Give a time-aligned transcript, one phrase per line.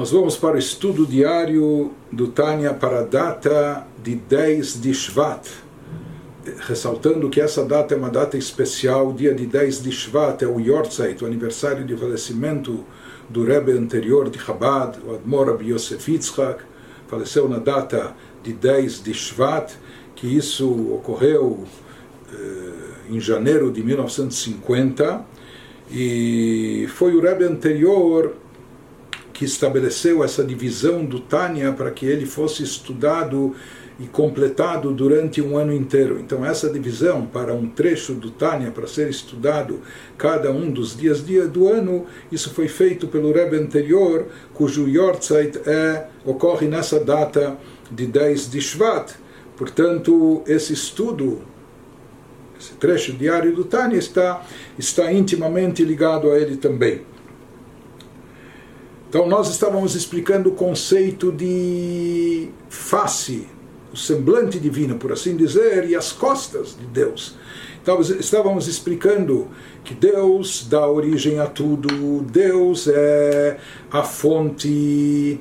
[0.00, 5.46] Nós vamos para o estudo diário do Tânia para a data de 10 de Shvat,
[6.60, 10.46] ressaltando que essa data é uma data especial, o dia de 10 de Shvat é
[10.46, 12.82] o Yortzeit, o aniversário de falecimento
[13.28, 16.62] do Rebbe anterior de Chabad, o Admor Rabbi Yosef Yitzchak,
[17.06, 19.74] faleceu na data de 10 de Shvat,
[20.16, 21.62] que isso ocorreu
[22.32, 25.26] eh, em janeiro de 1950,
[25.92, 28.34] e foi o Rebbe anterior
[29.40, 33.56] que estabeleceu essa divisão do Tânia para que ele fosse estudado
[33.98, 36.20] e completado durante um ano inteiro.
[36.20, 39.80] Então, essa divisão para um trecho do Tânia, para ser estudado
[40.18, 46.08] cada um dos dias do ano, isso foi feito pelo Rebbe anterior, cujo Yortzeit é,
[46.22, 47.56] ocorre nessa data
[47.90, 49.14] de 10 de Shvat.
[49.56, 51.40] Portanto, esse estudo,
[52.60, 54.44] esse trecho diário do Tânia está,
[54.78, 57.08] está intimamente ligado a ele também.
[59.10, 63.48] Então, nós estávamos explicando o conceito de face,
[63.92, 67.34] o semblante divino, por assim dizer, e as costas de Deus.
[67.82, 69.48] Então, estávamos explicando
[69.82, 73.58] que Deus dá origem a tudo, Deus é
[73.90, 75.40] a fonte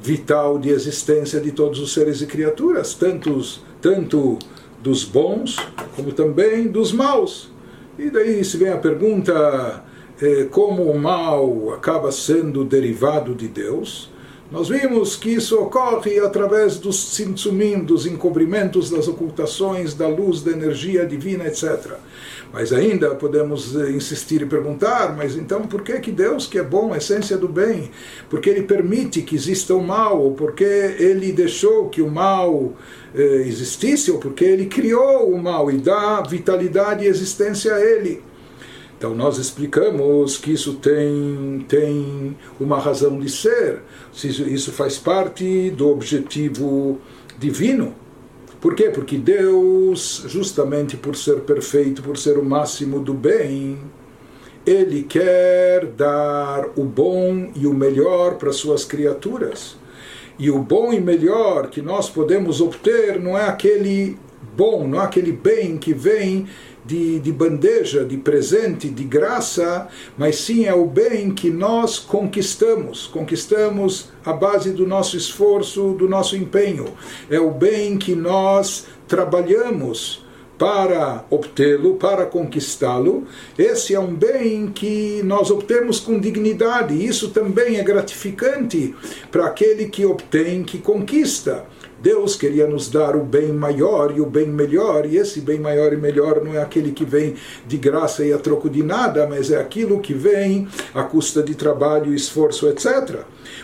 [0.00, 4.38] vital de existência de todos os seres e criaturas, tantos, tanto
[4.80, 5.56] dos bons
[5.96, 7.50] como também dos maus.
[7.98, 9.82] E daí se vem a pergunta
[10.50, 14.10] como o mal acaba sendo derivado de Deus,
[14.50, 20.50] nós vimos que isso ocorre através dos simtsumim, dos encobrimentos, das ocultações, da luz, da
[20.52, 21.96] energia divina, etc.
[22.50, 26.62] Mas ainda podemos eh, insistir e perguntar, mas então por que que Deus, que é
[26.62, 27.90] bom, a essência do bem,
[28.30, 32.72] porque Ele permite que exista o mal, ou porque Ele deixou que o mal
[33.14, 38.22] eh, existisse, ou porque Ele criou o mal e dá vitalidade e existência a Ele?
[38.98, 43.82] Então nós explicamos que isso tem, tem uma razão de ser,
[44.12, 46.98] isso faz parte do objetivo
[47.38, 47.94] divino.
[48.60, 48.90] Por quê?
[48.90, 53.78] Porque Deus, justamente por ser perfeito, por ser o máximo do bem,
[54.66, 59.76] ele quer dar o bom e o melhor para suas criaturas.
[60.36, 64.18] E o bom e melhor que nós podemos obter não é aquele
[64.56, 66.48] bom, não é aquele bem que vem
[66.88, 73.06] de, de bandeja, de presente, de graça, mas sim é o bem que nós conquistamos.
[73.06, 76.86] Conquistamos a base do nosso esforço, do nosso empenho.
[77.28, 80.24] É o bem que nós trabalhamos
[80.56, 83.26] para obtê-lo, para conquistá-lo.
[83.58, 86.94] Esse é um bem que nós obtemos com dignidade.
[86.94, 88.94] Isso também é gratificante
[89.30, 91.66] para aquele que obtém, que conquista.
[92.00, 95.92] Deus queria nos dar o bem maior e o bem melhor, e esse bem maior
[95.92, 97.34] e melhor não é aquele que vem
[97.66, 101.54] de graça e a troco de nada, mas é aquilo que vem à custa de
[101.54, 103.22] trabalho, esforço, etc.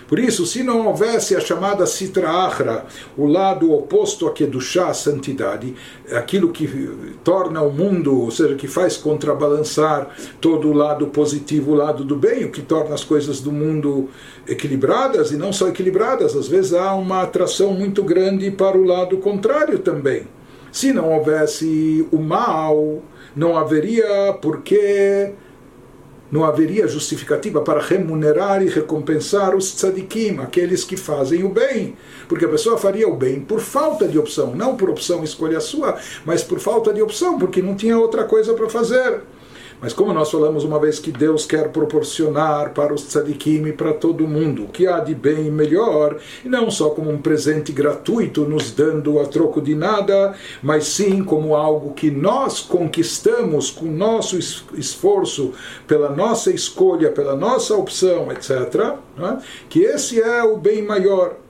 [0.08, 2.86] Por isso, se não houvesse a chamada Sitra Achra,
[3.16, 5.74] o lado oposto a Kedushá, a santidade,
[6.12, 6.66] aquilo que
[7.22, 10.08] torna o mundo, ou seja, que faz contrabalançar
[10.40, 14.08] todo o lado positivo, o lado do bem, o que torna as coisas do mundo
[14.46, 19.18] equilibradas, e não só equilibradas, às vezes há uma atração muito grande para o lado
[19.18, 20.26] contrário também.
[20.72, 23.02] Se não houvesse o mal,
[23.34, 25.32] não haveria por que
[26.34, 31.96] não haveria justificativa para remunerar e recompensar os tzadikim, aqueles que fazem o bem.
[32.28, 35.96] Porque a pessoa faria o bem por falta de opção, não por opção escolha sua,
[36.24, 39.20] mas por falta de opção, porque não tinha outra coisa para fazer.
[39.84, 43.92] Mas como nós falamos uma vez que Deus quer proporcionar para os tzadikim e para
[43.92, 47.70] todo mundo o que há de bem e melhor, e não só como um presente
[47.70, 53.84] gratuito nos dando a troco de nada, mas sim como algo que nós conquistamos com
[53.84, 55.52] nosso esforço,
[55.86, 59.38] pela nossa escolha, pela nossa opção, etc., né?
[59.68, 61.43] que esse é o bem maior.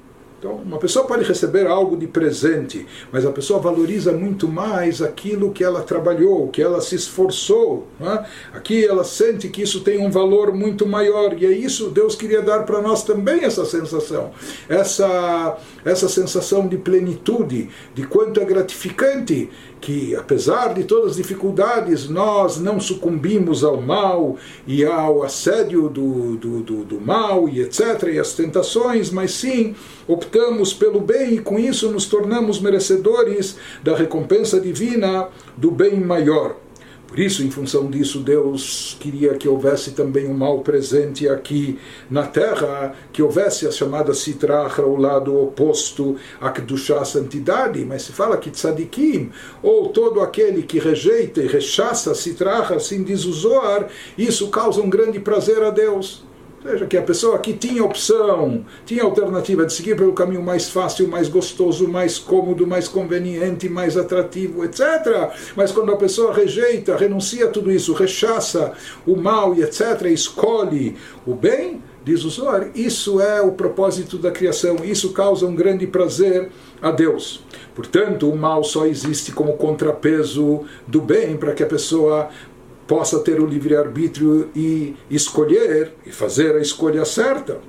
[0.45, 5.51] Então, uma pessoa pode receber algo de presente, mas a pessoa valoriza muito mais aquilo
[5.51, 7.89] que ela trabalhou, que ela se esforçou.
[7.99, 8.27] É?
[8.53, 12.43] Aqui ela sente que isso tem um valor muito maior, e é isso Deus queria
[12.43, 14.33] dar para nós também essa sensação,
[14.69, 19.49] essa, essa sensação de plenitude, de quanto é gratificante
[19.85, 26.39] que, apesar de todas as dificuldades, nós não sucumbimos ao mal e ao assédio do,
[26.39, 29.75] do, do, do mal e etc., e as tentações, mas sim
[30.09, 36.64] optamos pelo bem e com isso nos tornamos merecedores da recompensa divina do bem maior.
[37.15, 41.79] Por isso, em função disso, Deus queria que houvesse também um mal presente aqui
[42.11, 48.03] na terra, que houvesse a chamada Sitracha, o lado oposto a Kedushá, a santidade, mas
[48.03, 49.31] se fala que Tzadikim,
[49.63, 53.87] ou todo aquele que rejeita e rechaça a Sitracha, assim diz o Zohar,
[54.19, 56.25] isso causa um grande prazer a Deus.
[56.65, 60.71] Ou seja, que a pessoa que tinha opção, tinha alternativa de seguir pelo caminho mais
[60.71, 65.31] fácil, mais gostoso, mais cômodo, mais conveniente, mais atrativo, etc.
[65.55, 68.73] Mas quando a pessoa rejeita, renuncia a tudo isso, rechaça
[69.07, 70.97] o mal e etc., escolhe
[71.27, 75.87] o bem, diz o Zohar, isso é o propósito da criação, isso causa um grande
[75.87, 76.51] prazer
[76.81, 77.45] a Deus.
[77.75, 82.31] Portanto, o mal só existe como contrapeso do bem para que a pessoa
[82.87, 87.61] possa ter o livre-arbítrio e escolher e fazer a escolha certa.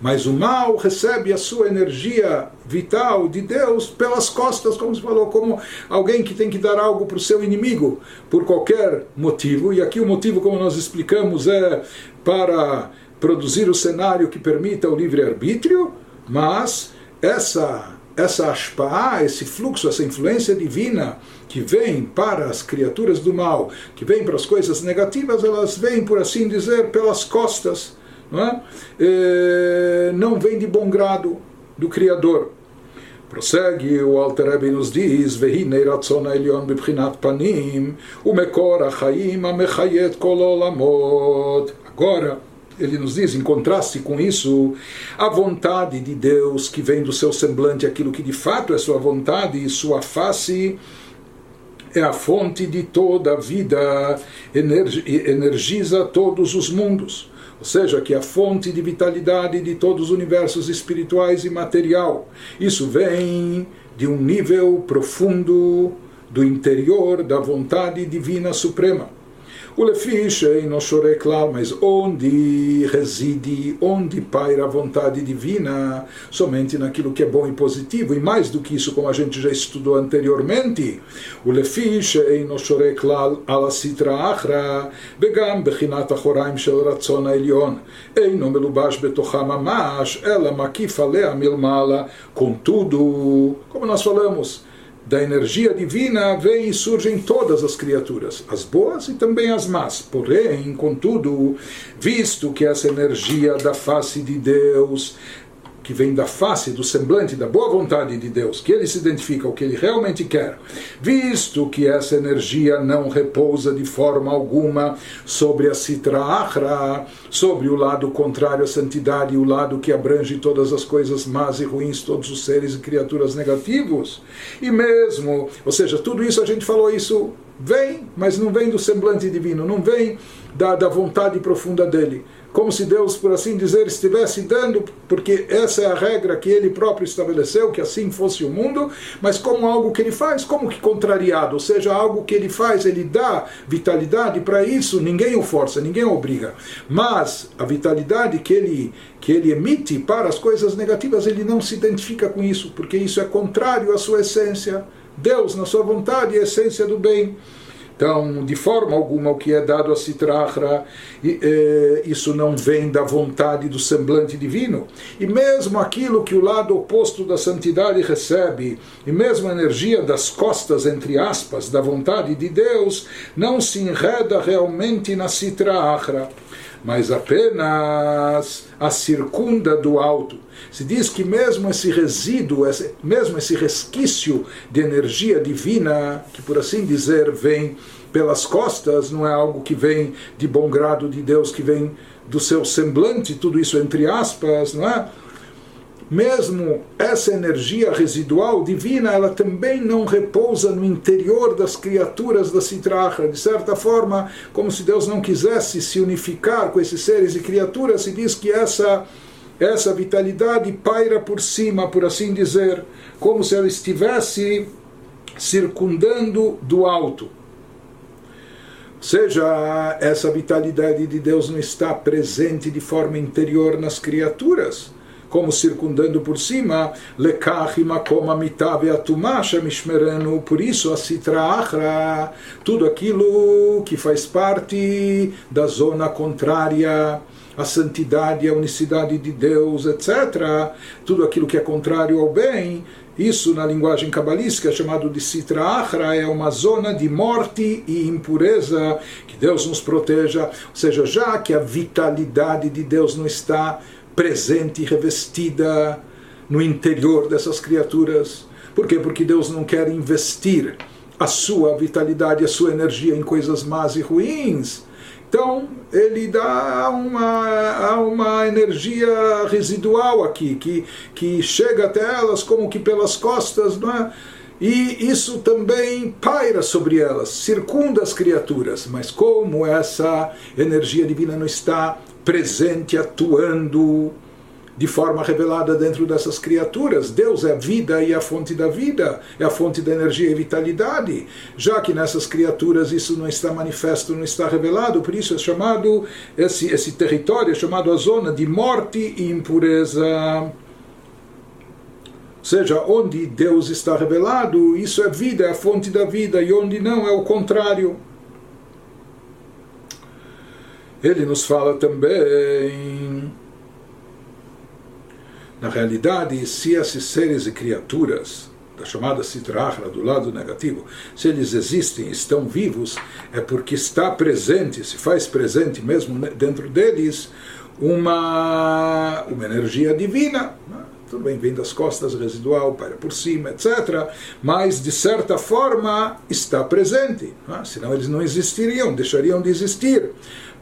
[0.00, 5.28] Mas o mal recebe a sua energia vital de Deus pelas costas, como se falou,
[5.28, 9.72] como alguém que tem que dar algo para o seu inimigo por qualquer motivo.
[9.72, 11.82] E aqui o motivo, como nós explicamos, é
[12.22, 15.92] para produzir o cenário que permita o livre-arbítrio,
[16.28, 16.92] mas
[17.22, 21.18] essa essa ashpa'ah, esse fluxo, essa influência divina
[21.48, 26.04] que vem para as criaturas do mal, que vem para as coisas negativas, elas vêm,
[26.04, 27.96] por assim dizer, pelas costas,
[28.30, 28.62] não, é?
[28.98, 31.38] Eh, não vem de bom grado
[31.76, 32.52] do Criador.
[33.28, 35.36] Prossegue o Alter Rebbe nos diz:
[41.86, 42.38] Agora,
[42.78, 44.74] ele nos diz, em contraste com isso,
[45.16, 48.98] a vontade de Deus que vem do seu semblante, aquilo que de fato é sua
[48.98, 50.78] vontade e sua face,
[51.94, 54.20] é a fonte de toda a vida,
[54.52, 57.30] energiza todos os mundos.
[57.60, 62.28] Ou seja, que é a fonte de vitalidade de todos os universos espirituais e material.
[62.58, 63.66] Isso vem
[63.96, 65.92] de um nível profundo
[66.28, 69.08] do interior da vontade divina suprema.
[69.76, 77.12] Ulefi Shei eh, Noshore Klal, mas onde reside, onde paira a vontade divina, somente naquilo
[77.12, 79.96] que é bom e positivo, e mais do que isso, como a gente já estudou
[79.96, 81.02] anteriormente,
[81.44, 87.80] o Ulefi Shei eh, Noshore Klal ala sitra achra, begam bechinat achoraim shel ratzon haelion,
[88.14, 94.62] eino melubash betocham amash, ela makifa lea milmala, contudo, como nós falamos,
[95.06, 100.00] da energia divina vem e surgem todas as criaturas, as boas e também as más.
[100.00, 101.56] Porém, contudo,
[102.00, 105.16] visto que essa energia da face de Deus
[105.84, 109.46] que vem da face, do semblante, da boa vontade de Deus, que ele se identifica,
[109.46, 110.58] o que ele realmente quer,
[111.00, 114.96] visto que essa energia não repousa de forma alguma
[115.26, 120.72] sobre a Sitra Achra, sobre o lado contrário à santidade, o lado que abrange todas
[120.72, 124.22] as coisas más e ruins, todos os seres e criaturas negativos,
[124.62, 128.78] e mesmo, ou seja, tudo isso a gente falou isso vem, mas não vem do
[128.78, 130.18] semblante divino, não vem
[130.54, 135.82] da, da vontade profunda dele como se Deus, por assim dizer, estivesse dando, porque essa
[135.82, 139.90] é a regra que ele próprio estabeleceu, que assim fosse o mundo, mas como algo
[139.90, 144.38] que ele faz, como que contrariado, ou seja, algo que ele faz, ele dá vitalidade
[144.38, 146.54] para isso, ninguém o força, ninguém o obriga.
[146.88, 151.74] Mas a vitalidade que ele, que ele emite para as coisas negativas, ele não se
[151.74, 154.84] identifica com isso, porque isso é contrário à sua essência.
[155.16, 157.36] Deus, na sua vontade, é a essência do bem.
[157.96, 160.84] Então, de forma alguma, o que é dado a Sitrahra,
[161.24, 164.88] eh, isso não vem da vontade do semblante divino.
[165.20, 170.28] E mesmo aquilo que o lado oposto da santidade recebe, e mesmo a energia das
[170.28, 173.06] costas, entre aspas, da vontade de Deus,
[173.36, 176.30] não se enreda realmente na Sitrahra,
[176.84, 180.38] mas apenas a circunda do alto.
[180.70, 182.66] Se diz que mesmo esse resíduo,
[183.02, 187.76] mesmo esse resquício de energia divina, que por assim dizer vem
[188.12, 191.92] pelas costas, não é algo que vem de bom grado de Deus, que vem
[192.28, 195.08] do seu semblante, tudo isso entre aspas, não é?
[196.14, 203.26] Mesmo essa energia residual divina, ela também não repousa no interior das criaturas da Sitracha.
[203.26, 208.02] De certa forma, como se Deus não quisesse se unificar com esses seres e criaturas,
[208.02, 209.04] se diz que essa
[209.58, 212.84] essa vitalidade paira por cima, por assim dizer,
[213.18, 214.68] como se ela estivesse
[215.36, 217.28] circundando do alto.
[219.00, 224.93] Seja, essa vitalidade de Deus não está presente de forma interior nas criaturas,
[225.34, 226.92] como circundando por cima,
[230.40, 237.20] por isso a Sitra Achra, tudo aquilo que faz parte da zona contrária
[237.56, 240.72] a santidade, a unicidade de Deus, etc.,
[241.04, 242.84] tudo aquilo que é contrário ao bem,
[243.18, 248.08] isso na linguagem cabalística é chamado de Sitra Achra, é uma zona de morte e
[248.08, 253.80] impureza, que Deus nos proteja, ou seja, já que a vitalidade de Deus não está
[254.14, 256.00] presente e revestida
[256.48, 258.46] no interior dessas criaturas.
[258.74, 258.98] Por quê?
[258.98, 260.76] Porque Deus não quer investir
[261.18, 264.84] a sua vitalidade, a sua energia em coisas más e ruins
[265.34, 272.78] então ele dá uma, uma energia residual aqui, que, que chega até elas como que
[272.78, 274.12] pelas costas, não é?
[274.64, 278.86] E isso também paira sobre elas, circunda as criaturas.
[278.86, 284.10] Mas como essa energia divina não está presente, atuando
[284.74, 287.10] de forma revelada dentro dessas criaturas.
[287.10, 290.34] Deus é a vida e a fonte da vida, é a fonte da energia e
[290.34, 291.26] vitalidade.
[291.58, 296.06] Já que nessas criaturas isso não está manifesto, não está revelado, por isso é chamado,
[296.38, 300.50] esse, esse território é chamado a zona de morte e impureza.
[302.44, 306.52] Ou seja, onde Deus está revelado, isso é vida, é a fonte da vida, e
[306.52, 307.96] onde não, é o contrário.
[311.02, 313.32] Ele nos fala também
[315.58, 320.84] na realidade, se esses seres e criaturas da chamada Sitrahra, do lado negativo,
[321.16, 322.98] se eles existem, estão vivos,
[323.32, 327.30] é porque está presente, se faz presente mesmo dentro deles,
[327.80, 330.58] uma, uma energia divina.
[330.68, 330.83] Né?
[331.13, 334.09] Tudo bem, vem das costas, residual, para por cima, etc.
[334.43, 337.33] Mas, de certa forma, está presente.
[337.47, 337.61] Né?
[337.65, 340.11] Senão eles não existiriam, deixariam de existir.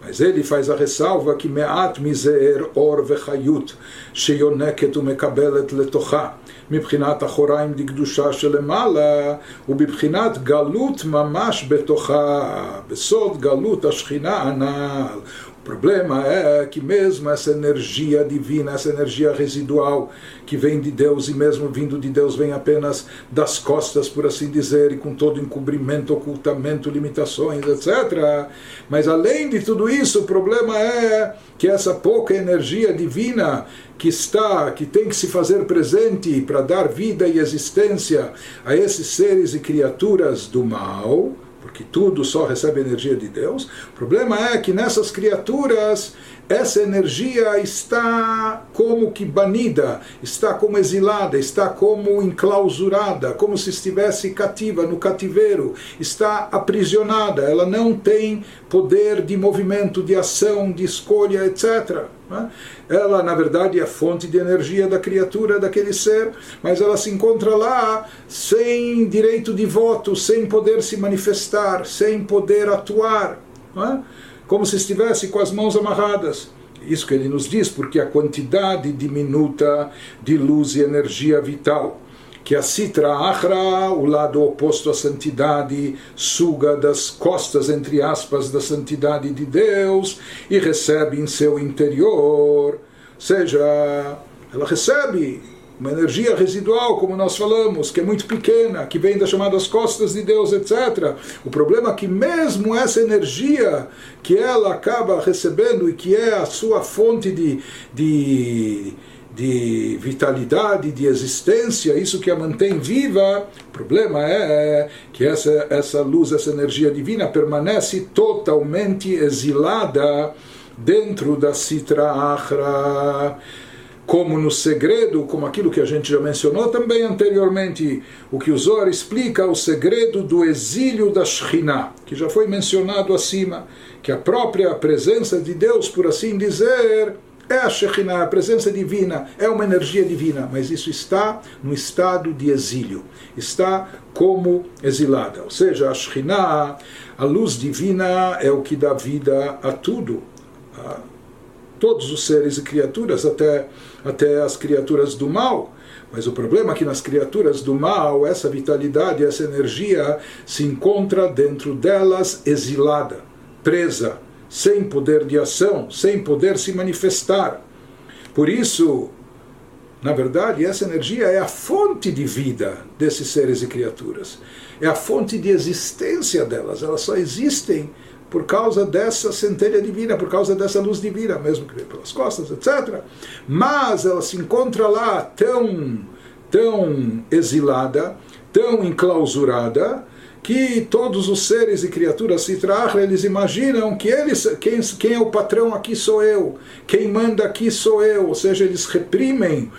[0.03, 3.75] mas ele faz a ressalva que מעט מזער אור וחיות
[4.13, 6.29] שיונקת ומקבלת לתוכה
[6.71, 9.35] מבחינת אחוריים דקדושה שלמעלה
[9.69, 15.19] ובבחינת גלות ממש בתוכה בסוד גלות השכינה הנ"ל
[15.62, 20.10] o problema é que mesmo essa energia divina, essa energia residual
[20.44, 24.50] que vem de Deus e mesmo vindo de Deus vem apenas das costas, por assim
[24.50, 28.48] dizer, e com todo encobrimento, ocultamento, limitações, etc.
[28.90, 33.64] Mas além de tudo isso, o problema é que essa pouca energia divina
[33.96, 38.32] que está, que tem que se fazer presente para dar vida e existência
[38.64, 41.30] a esses seres e criaturas do mal,
[41.72, 43.64] porque tudo só recebe energia de Deus.
[43.64, 46.12] O problema é que nessas criaturas
[46.48, 54.32] essa energia está como que banida, está como exilada, está como enclausurada, como se estivesse
[54.32, 61.46] cativa no cativeiro, está aprisionada, ela não tem poder de movimento, de ação, de escolha,
[61.46, 62.04] etc.
[62.32, 62.50] Né?
[62.88, 67.10] Ela, na verdade, é a fonte de energia da criatura, daquele ser, mas ela se
[67.10, 73.38] encontra lá sem direito de voto, sem poder se manifestar, sem poder atuar.
[73.76, 74.22] É?
[74.52, 76.50] como se estivesse com as mãos amarradas.
[76.86, 79.90] Isso que ele nos diz, porque a quantidade diminuta
[80.22, 81.98] de luz e energia vital
[82.44, 88.60] que a Sitra Achra, o lado oposto à santidade, suga das costas, entre aspas, da
[88.60, 90.18] santidade de Deus
[90.50, 92.74] e recebe em seu interior.
[92.74, 92.80] Ou
[93.18, 94.18] seja,
[94.52, 95.40] ela recebe
[95.82, 100.12] uma energia residual, como nós falamos, que é muito pequena, que vem das chamadas costas
[100.12, 101.16] de Deus, etc.
[101.44, 103.88] O problema é que mesmo essa energia
[104.22, 107.60] que ela acaba recebendo e que é a sua fonte de,
[107.92, 108.94] de,
[109.34, 115.66] de vitalidade, de existência, isso que a mantém viva, o problema é, é que essa,
[115.70, 120.34] essa luz, essa energia divina permanece totalmente exilada
[120.76, 123.38] dentro da Sitra Achra
[124.06, 128.58] como no segredo, como aquilo que a gente já mencionou também anteriormente, o que o
[128.58, 133.66] Zohar explica, o segredo do exílio da Shekhinah, que já foi mencionado acima,
[134.02, 137.14] que a própria presença de Deus, por assim dizer,
[137.48, 142.32] é a Shekhinah, a presença divina, é uma energia divina, mas isso está no estado
[142.32, 143.04] de exílio,
[143.36, 145.42] está como exilada.
[145.42, 146.78] Ou seja, a Shekhinah,
[147.18, 150.22] a luz divina, é o que dá vida a tudo,
[150.78, 151.00] a
[151.78, 153.68] todos os seres e criaturas, até
[154.04, 155.74] até as criaturas do mal.
[156.12, 161.28] Mas o problema é que nas criaturas do mal, essa vitalidade, essa energia se encontra
[161.28, 163.20] dentro delas exilada,
[163.62, 164.18] presa,
[164.52, 167.62] sem poder de ação, sem poder se manifestar.
[168.34, 169.08] Por isso,
[170.02, 174.40] na verdade, essa energia é a fonte de vida desses seres e criaturas.
[174.78, 176.82] É a fonte de existência delas.
[176.82, 177.88] Elas só existem
[178.28, 183.00] por causa dessa centelha divina, por causa dessa luz divina, mesmo que pelas costas, etc.
[183.48, 186.00] Mas ela se encontra lá tão,
[186.50, 188.18] tão exilada,
[188.52, 190.04] tão enclausurada,
[190.42, 195.30] que todos os seres e criaturas Sitrahra, eles imaginam que eles, quem, quem é o
[195.30, 199.70] patrão aqui sou eu, quem manda aqui sou eu, ou seja, eles reprimem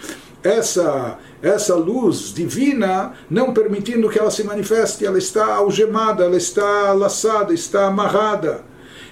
[0.42, 6.94] essa essa luz divina, não permitindo que ela se manifeste, ela está algemada, ela está
[6.94, 8.64] laçada, está amarrada.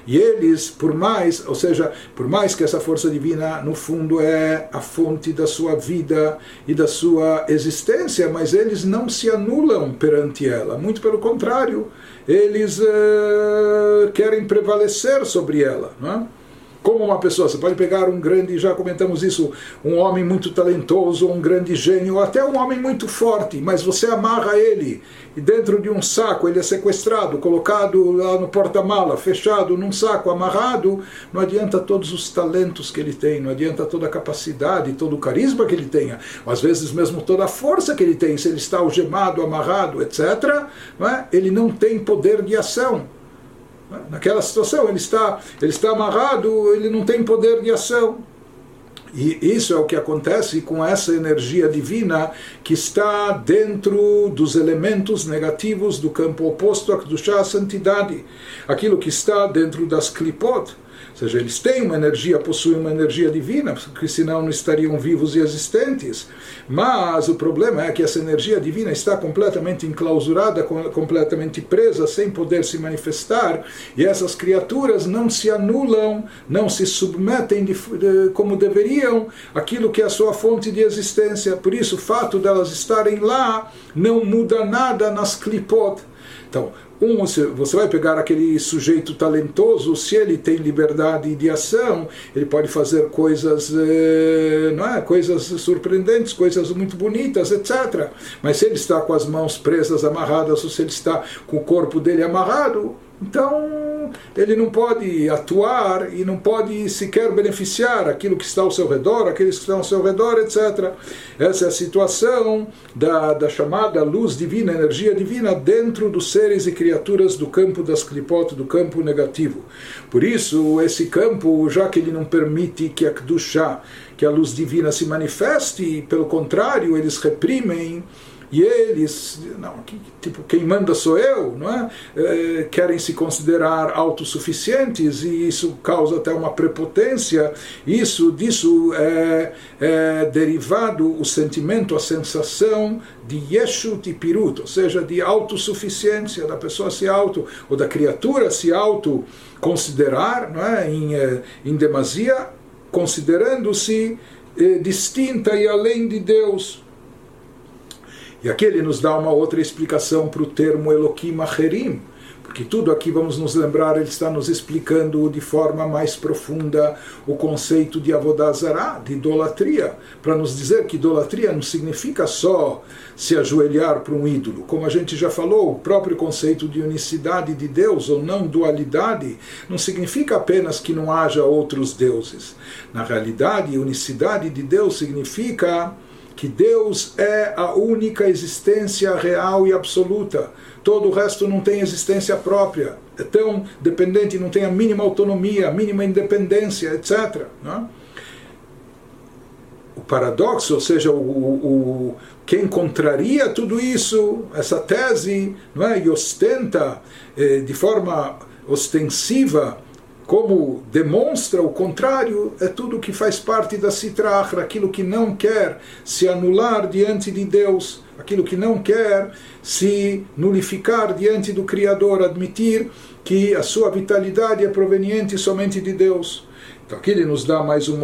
[0.05, 4.69] E eles, por mais, ou seja, por mais que essa força divina no fundo é
[4.71, 10.47] a fonte da sua vida e da sua existência, mas eles não se anulam perante
[10.47, 11.87] ela, muito pelo contrário,
[12.27, 15.93] eles uh, querem prevalecer sobre ela.
[15.99, 16.40] Não é?
[16.83, 19.51] Como uma pessoa, você pode pegar um grande, já comentamos isso,
[19.85, 24.57] um homem muito talentoso, um grande gênio, até um homem muito forte, mas você amarra
[24.57, 25.03] ele
[25.37, 30.31] e dentro de um saco ele é sequestrado, colocado lá no porta-mala, fechado num saco,
[30.31, 35.15] amarrado, não adianta todos os talentos que ele tem, não adianta toda a capacidade, todo
[35.15, 38.47] o carisma que ele tenha, às vezes mesmo toda a força que ele tem, se
[38.47, 40.65] ele está algemado, amarrado, etc.,
[40.97, 41.27] não é?
[41.31, 43.20] ele não tem poder de ação.
[44.09, 48.19] Naquela situação, ele está, ele está amarrado, ele não tem poder de ação.
[49.13, 52.31] E isso é o que acontece com essa energia divina
[52.63, 58.23] que está dentro dos elementos negativos do campo oposto a Kedushá, a santidade.
[58.67, 60.73] Aquilo que está dentro das klipot,
[61.27, 65.39] seja, eles têm uma energia, possuem uma energia divina, porque senão não estariam vivos e
[65.39, 66.27] existentes.
[66.67, 72.65] Mas o problema é que essa energia divina está completamente enclausurada, completamente presa, sem poder
[72.65, 79.27] se manifestar, e essas criaturas não se anulam, não se submetem de, de, como deveriam
[79.53, 81.55] aquilo que é a sua fonte de existência.
[81.55, 86.01] Por isso, o fato delas estarem lá não muda nada nas clipot.
[86.49, 86.71] Então,
[87.01, 92.67] um, você vai pegar aquele sujeito talentoso, se ele tem liberdade de ação, ele pode
[92.67, 95.01] fazer coisas, eh, não é?
[95.01, 98.09] coisas surpreendentes, coisas muito bonitas, etc.
[98.43, 101.63] Mas se ele está com as mãos presas, amarradas, ou se ele está com o
[101.63, 108.43] corpo dele amarrado, então, ele não pode atuar e não pode sequer beneficiar aquilo que
[108.43, 110.93] está ao seu redor, aqueles que estão ao seu redor, etc.
[111.37, 116.71] Essa é a situação da, da chamada luz divina, energia divina, dentro dos seres e
[116.71, 119.65] criaturas do campo das clipot, do campo negativo.
[120.09, 123.83] Por isso, esse campo, já que ele não permite que a Kedushá,
[124.17, 128.03] que a luz divina se manifeste, pelo contrário, eles reprimem
[128.51, 129.75] e eles, não,
[130.19, 131.89] tipo, quem manda sou eu, não é?
[132.15, 132.63] é?
[132.69, 137.53] querem se considerar autossuficientes e isso causa até uma prepotência.
[137.87, 145.01] Isso disso é, é derivado o sentimento, a sensação de yeshut e pirut, ou seja,
[145.01, 149.23] de autossuficiência da pessoa se auto ou da criatura se auto
[149.61, 150.89] considerar, não é?
[150.91, 152.49] Em, é, em demasia,
[152.91, 154.19] considerando-se
[154.57, 156.83] eh, distinta e além de Deus.
[158.43, 162.01] E aqui ele nos dá uma outra explicação para o termo Elohim Acherim,
[162.51, 167.35] porque tudo aqui, vamos nos lembrar, ele está nos explicando de forma mais profunda o
[167.35, 172.83] conceito de avodazará, de idolatria, para nos dizer que idolatria não significa só
[173.15, 174.63] se ajoelhar para um ídolo.
[174.63, 179.37] Como a gente já falou, o próprio conceito de unicidade de Deus ou não dualidade
[179.69, 182.55] não significa apenas que não haja outros deuses.
[182.93, 185.95] Na realidade, unicidade de Deus significa
[186.41, 190.49] que Deus é a única existência real e absoluta.
[190.83, 192.97] Todo o resto não tem existência própria.
[193.15, 197.45] É tão dependente, não tem a mínima autonomia, a mínima independência, etc.
[197.63, 197.81] Não?
[197.81, 197.85] É?
[199.95, 205.99] O paradoxo, ou seja, o, o, quem contraria tudo isso, essa tese, não é?
[205.99, 207.03] e ostenta
[207.37, 209.77] eh, de forma ostensiva
[210.31, 215.81] como demonstra o contrário, é tudo que faz parte da Sitrachra, aquilo que não quer
[216.05, 222.89] se anular diante de Deus, aquilo que não quer se nulificar diante do Criador, admitir
[223.25, 226.47] que a sua vitalidade é proveniente somente de Deus.
[226.93, 227.99] Aqui ele nos dá mais um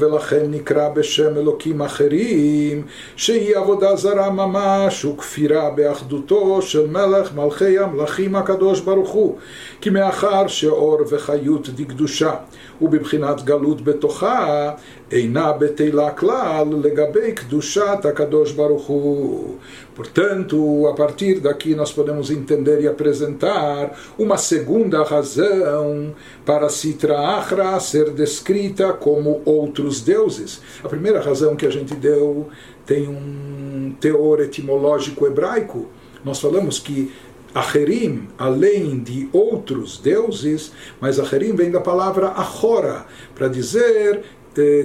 [0.00, 2.82] ולכן נקרא בשם אלוקים אחרים,
[3.16, 9.38] שהיא עבודה זרה ממש וכפירה באחדותו של מלך מלכי המלכים הקדוש ברוך הוא,
[9.80, 12.34] כי מאחר שאור וחיות דקדושה
[12.81, 14.71] ובבחינת גלות בתוכה,
[15.11, 19.55] אינה בטלה כלל לגבי קדושת הקדוש ברוך הוא.
[19.97, 26.13] Portanto, a partir daqui nós podemos entender e apresentar uma segunda razão
[26.45, 30.61] para Sitra Achra ser descrita como outros deuses.
[30.83, 32.47] A primeira razão que a gente deu
[32.85, 35.87] tem um teor etimológico hebraico.
[36.23, 37.11] Nós falamos que
[37.54, 44.24] Acherim, além de outros deuses, mas Acherim vem da palavra Achora, para dizer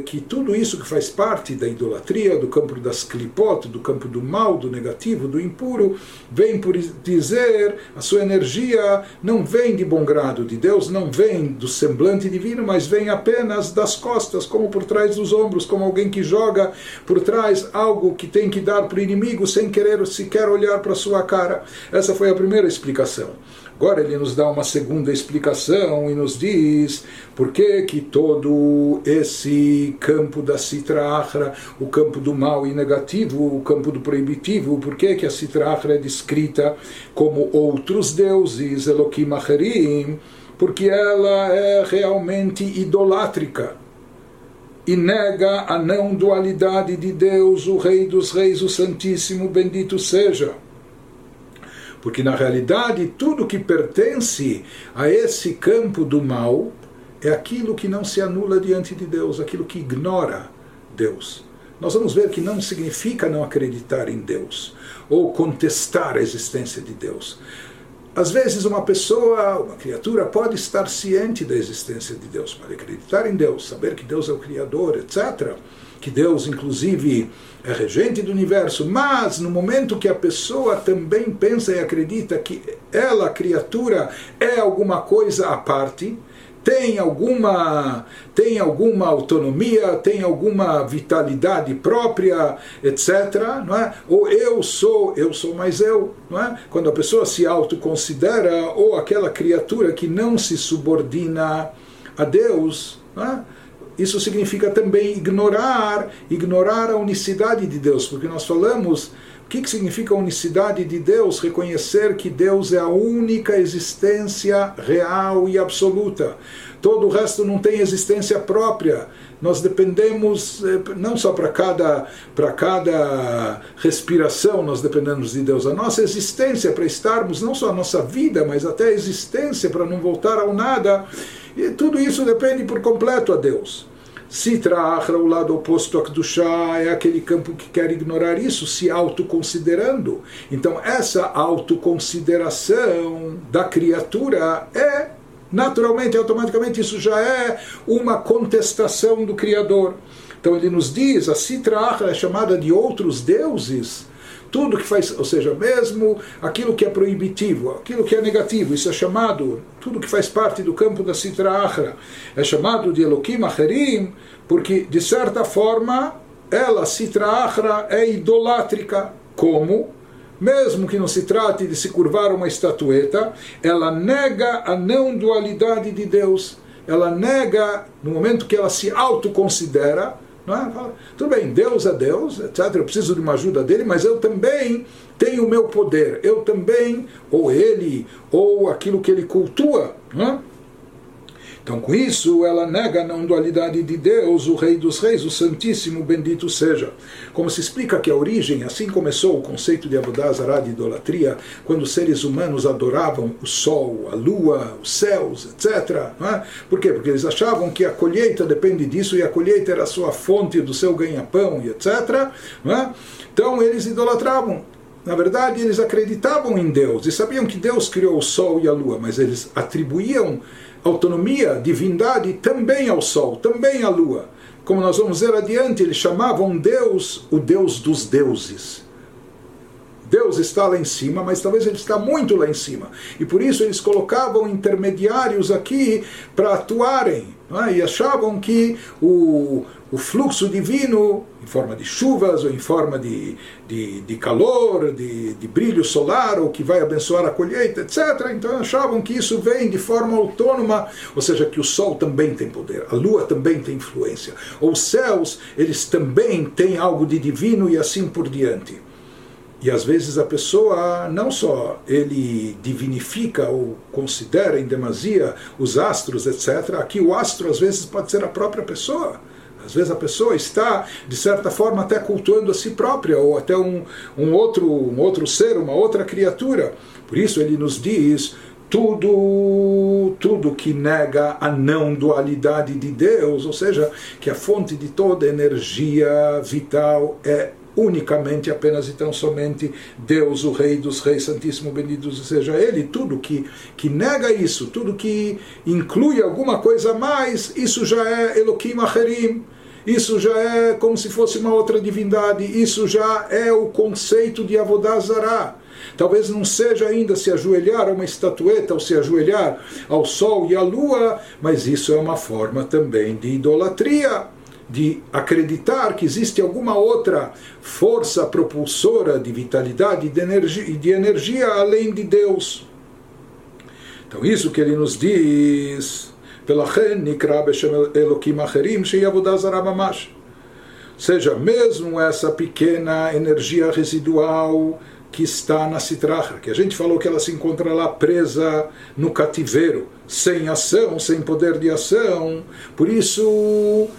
[0.06, 4.22] que tudo isso que faz parte da idolatria, do campo das clipot, do campo do
[4.22, 5.98] mal, do negativo, do impuro,
[6.32, 11.48] vem por dizer a sua energia não vem de bom grado de Deus, não vem
[11.48, 16.10] do semblante divino, mas vem apenas das costas, como por trás dos ombros, como alguém
[16.10, 16.72] que joga
[17.06, 20.96] por trás algo que tem que dar para o inimigo sem querer sequer olhar para
[20.96, 21.64] sua cara.
[21.92, 23.32] Essa foi a primeira explicação.
[23.80, 29.96] Agora ele nos dá uma segunda explicação e nos diz por que, que todo esse
[30.00, 31.24] campo da Sitra
[31.80, 35.78] o campo do mal e negativo, o campo do proibitivo, por que, que a Sitra
[35.90, 36.76] é descrita
[37.14, 40.20] como outros deuses, Elohim Acherim,
[40.58, 43.76] porque ela é realmente idolátrica
[44.88, 50.56] e nega a não dualidade de Deus, o Rei dos Reis, o Santíssimo, bendito seja.
[52.02, 54.64] Porque na realidade tudo que pertence
[54.96, 56.72] a esse campo do mal
[57.22, 60.50] é aquilo que não se anula diante de Deus, aquilo que ignora
[60.96, 61.46] Deus.
[61.80, 64.76] Nós vamos ver que não significa não acreditar em Deus
[65.10, 67.40] ou contestar a existência de Deus.
[68.16, 73.30] Às vezes, uma pessoa, uma criatura, pode estar ciente da existência de Deus, pode acreditar
[73.30, 75.56] em Deus, saber que Deus é o Criador, etc.
[76.00, 77.30] Que Deus, inclusive,
[77.64, 82.62] é regente do universo, mas no momento que a pessoa também pensa e acredita que
[82.92, 86.18] ela, criatura, é alguma coisa à parte,
[86.68, 88.06] tem alguma
[88.36, 93.64] tem alguma autonomia, tem alguma vitalidade própria, etc.
[93.66, 93.94] Não é?
[94.08, 96.14] Ou eu sou, eu sou mais eu.
[96.30, 96.60] Não é?
[96.70, 101.72] Quando a pessoa se autoconsidera ou aquela criatura que não se subordina
[102.18, 103.44] a Deus, não é?
[103.98, 109.12] Isso significa também ignorar, ignorar a unicidade de Deus, porque nós falamos
[109.48, 111.40] o que, que significa a unicidade de Deus?
[111.40, 116.36] Reconhecer que Deus é a única existência real e absoluta.
[116.82, 119.08] Todo o resto não tem existência própria.
[119.42, 125.68] Nós dependemos, eh, não só para cada, para cada respiração, nós dependemos de Deus.
[125.68, 129.86] A nossa existência para estarmos, não só a nossa vida, mas até a existência para
[129.86, 131.06] não voltar ao nada.
[131.56, 133.88] E tudo isso depende por completo a Deus.
[134.30, 138.90] Sitra Achra, o lado oposto a Kedushá, é aquele campo que quer ignorar isso, se
[138.90, 140.22] autoconsiderando.
[140.52, 145.12] Então, essa autoconsideração da criatura é,
[145.52, 149.96] naturalmente, automaticamente, isso já é uma contestação do Criador.
[150.40, 154.06] Então, ele nos diz: a Sitra Achra é chamada de outros deuses
[154.52, 158.90] tudo que faz, ou seja, mesmo aquilo que é proibitivo, aquilo que é negativo, isso
[158.90, 161.96] é chamado, tudo que faz parte do campo da Sitra Achra,
[162.36, 164.14] é chamado de Elohim Acherim,
[164.48, 166.16] porque de certa forma
[166.50, 169.14] ela, Sitra Achra, é idolátrica.
[169.36, 169.90] Como?
[170.40, 175.92] Mesmo que não se trate de se curvar uma estatueta, ela nega a não dualidade
[175.92, 176.58] de Deus.
[176.88, 180.72] Ela nega, no momento que ela se autoconsidera, não é?
[180.72, 182.74] Fala, tudo bem, Deus é Deus, etc.
[182.76, 184.86] Eu preciso de uma ajuda dele, mas eu também
[185.18, 186.22] tenho o meu poder.
[186.24, 189.96] Eu também, ou ele, ou aquilo que ele cultua.
[190.14, 190.40] Não é?
[191.68, 195.30] Então, com isso, ela nega a não dualidade de Deus, o Rei dos Reis, o
[195.30, 196.94] Santíssimo, bendito seja.
[197.34, 201.82] Como se explica que a origem, assim começou o conceito de Abodazará, de idolatria, quando
[201.82, 206.14] os seres humanos adoravam o sol, a lua, os céus, etc.
[206.22, 206.44] É?
[206.70, 206.94] Por quê?
[206.94, 210.62] Porque eles achavam que a colheita depende disso e a colheita era a sua fonte
[210.62, 212.32] do seu ganha-pão e etc.
[212.66, 212.90] É?
[213.34, 214.64] Então, eles idolatravam
[215.08, 218.74] na verdade, eles acreditavam em Deus e sabiam que Deus criou o sol e a
[218.74, 220.42] lua, mas eles atribuíam
[220.88, 224.30] autonomia, divindade também ao Sol, também à Lua.
[224.66, 228.86] Como nós vamos ver adiante, eles chamavam Deus o Deus dos deuses.
[230.10, 232.90] Deus está lá em cima, mas talvez ele está muito lá em cima.
[233.20, 236.04] E por isso eles colocavam intermediários aqui
[236.36, 237.36] para atuarem.
[237.68, 237.74] É?
[237.78, 243.38] E achavam que o, o fluxo divino, em forma de chuvas, ou em forma de,
[243.68, 248.32] de, de calor, de, de brilho solar, ou que vai abençoar a colheita, etc.
[248.34, 252.50] Então achavam que isso vem de forma autônoma, ou seja, que o sol também tem
[252.50, 257.78] poder, a lua também tem influência, os céus, eles também têm algo de divino e
[257.78, 258.88] assim por diante.
[259.60, 266.28] E às vezes a pessoa não só ele divinifica ou considera em demasia os astros,
[266.28, 266.76] etc.
[266.76, 269.20] Aqui o astro às vezes pode ser a própria pessoa.
[269.68, 273.56] Às vezes a pessoa está, de certa forma, até cultuando a si própria, ou até
[273.56, 273.84] um,
[274.18, 276.74] um, outro, um outro ser, uma outra criatura.
[277.06, 278.34] Por isso ele nos diz
[278.70, 284.88] tudo, tudo que nega a não dualidade de Deus, ou seja, que a fonte de
[284.88, 291.72] toda energia vital é unicamente, apenas e tão somente Deus, o Rei dos Reis, Santíssimo,
[291.72, 292.84] bendito seja Ele.
[292.84, 293.46] Tudo que,
[293.78, 299.46] que nega isso, tudo que inclui alguma coisa a mais, isso já é Elohim Acherim
[299.88, 304.58] isso já é como se fosse uma outra divindade, isso já é o conceito de
[304.58, 305.56] Avodazará.
[305.96, 310.58] Talvez não seja ainda se ajoelhar a uma estatueta ou se ajoelhar ao sol e
[310.58, 314.28] à lua, mas isso é uma forma também de idolatria,
[314.70, 321.48] de acreditar que existe alguma outra força propulsora de vitalidade e de energia, de energia
[321.48, 322.68] além de Deus.
[324.06, 326.12] Então isso que ele nos diz,
[326.48, 328.82] Pelachem nikra beshem elokim acherim
[329.66, 330.10] mamash.
[330.98, 334.80] Seja mesmo essa pequena energia residual
[335.12, 339.12] que está na citracha, que a gente falou que ela se encontra lá presa no
[339.12, 342.44] cativeiro, sem ação, sem poder de ação.
[342.78, 343.90] Por isso,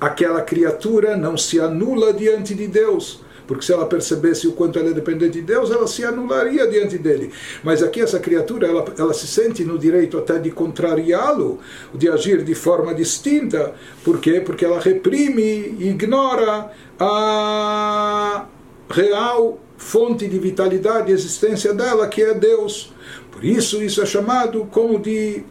[0.00, 4.90] aquela criatura não se anula diante de Deus porque se ela percebesse o quanto ela
[4.90, 7.30] é dependente de Deus, ela se anularia diante dele.
[7.62, 11.58] Mas aqui essa criatura, ela, ela se sente no direito até de contrariá-lo,
[11.94, 13.74] de agir de forma distinta.
[14.04, 14.40] Por quê?
[14.40, 18.46] Porque ela reprime e ignora a
[18.88, 22.92] real fonte de vitalidade e existência dela, que é Deus.
[23.30, 25.42] Por isso, isso é chamado como de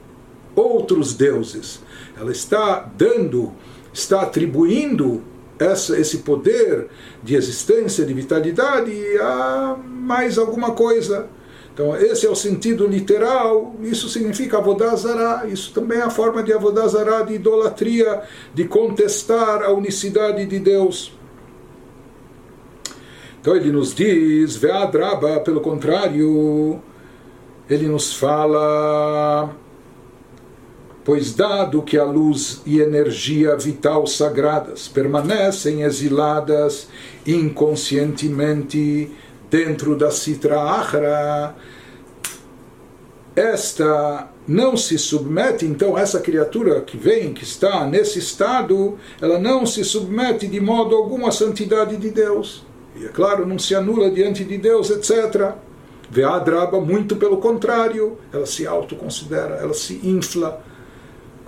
[0.55, 1.81] outros deuses.
[2.17, 3.51] Ela está dando,
[3.93, 5.21] está atribuindo
[5.61, 6.87] essa, esse poder
[7.21, 11.27] de existência, de vitalidade a mais alguma coisa.
[11.73, 16.51] Então, esse é o sentido literal, isso significa avodazará, isso também é a forma de
[16.51, 21.13] avodazará, de idolatria, de contestar a unicidade de Deus.
[23.39, 26.79] Então ele nos diz, Veadraba, pelo contrário,
[27.69, 29.55] ele nos fala
[31.03, 36.87] pois dado que a luz e energia vital sagradas permanecem exiladas
[37.25, 39.11] inconscientemente
[39.49, 41.55] dentro da Sitra Achra,
[43.35, 49.65] esta não se submete, então essa criatura que vem, que está nesse estado, ela não
[49.65, 52.65] se submete de modo algum à santidade de Deus.
[52.95, 55.53] E é claro, não se anula diante de Deus, etc.
[56.09, 60.61] Veadraba, muito pelo contrário, ela se autoconsidera, ela se infla,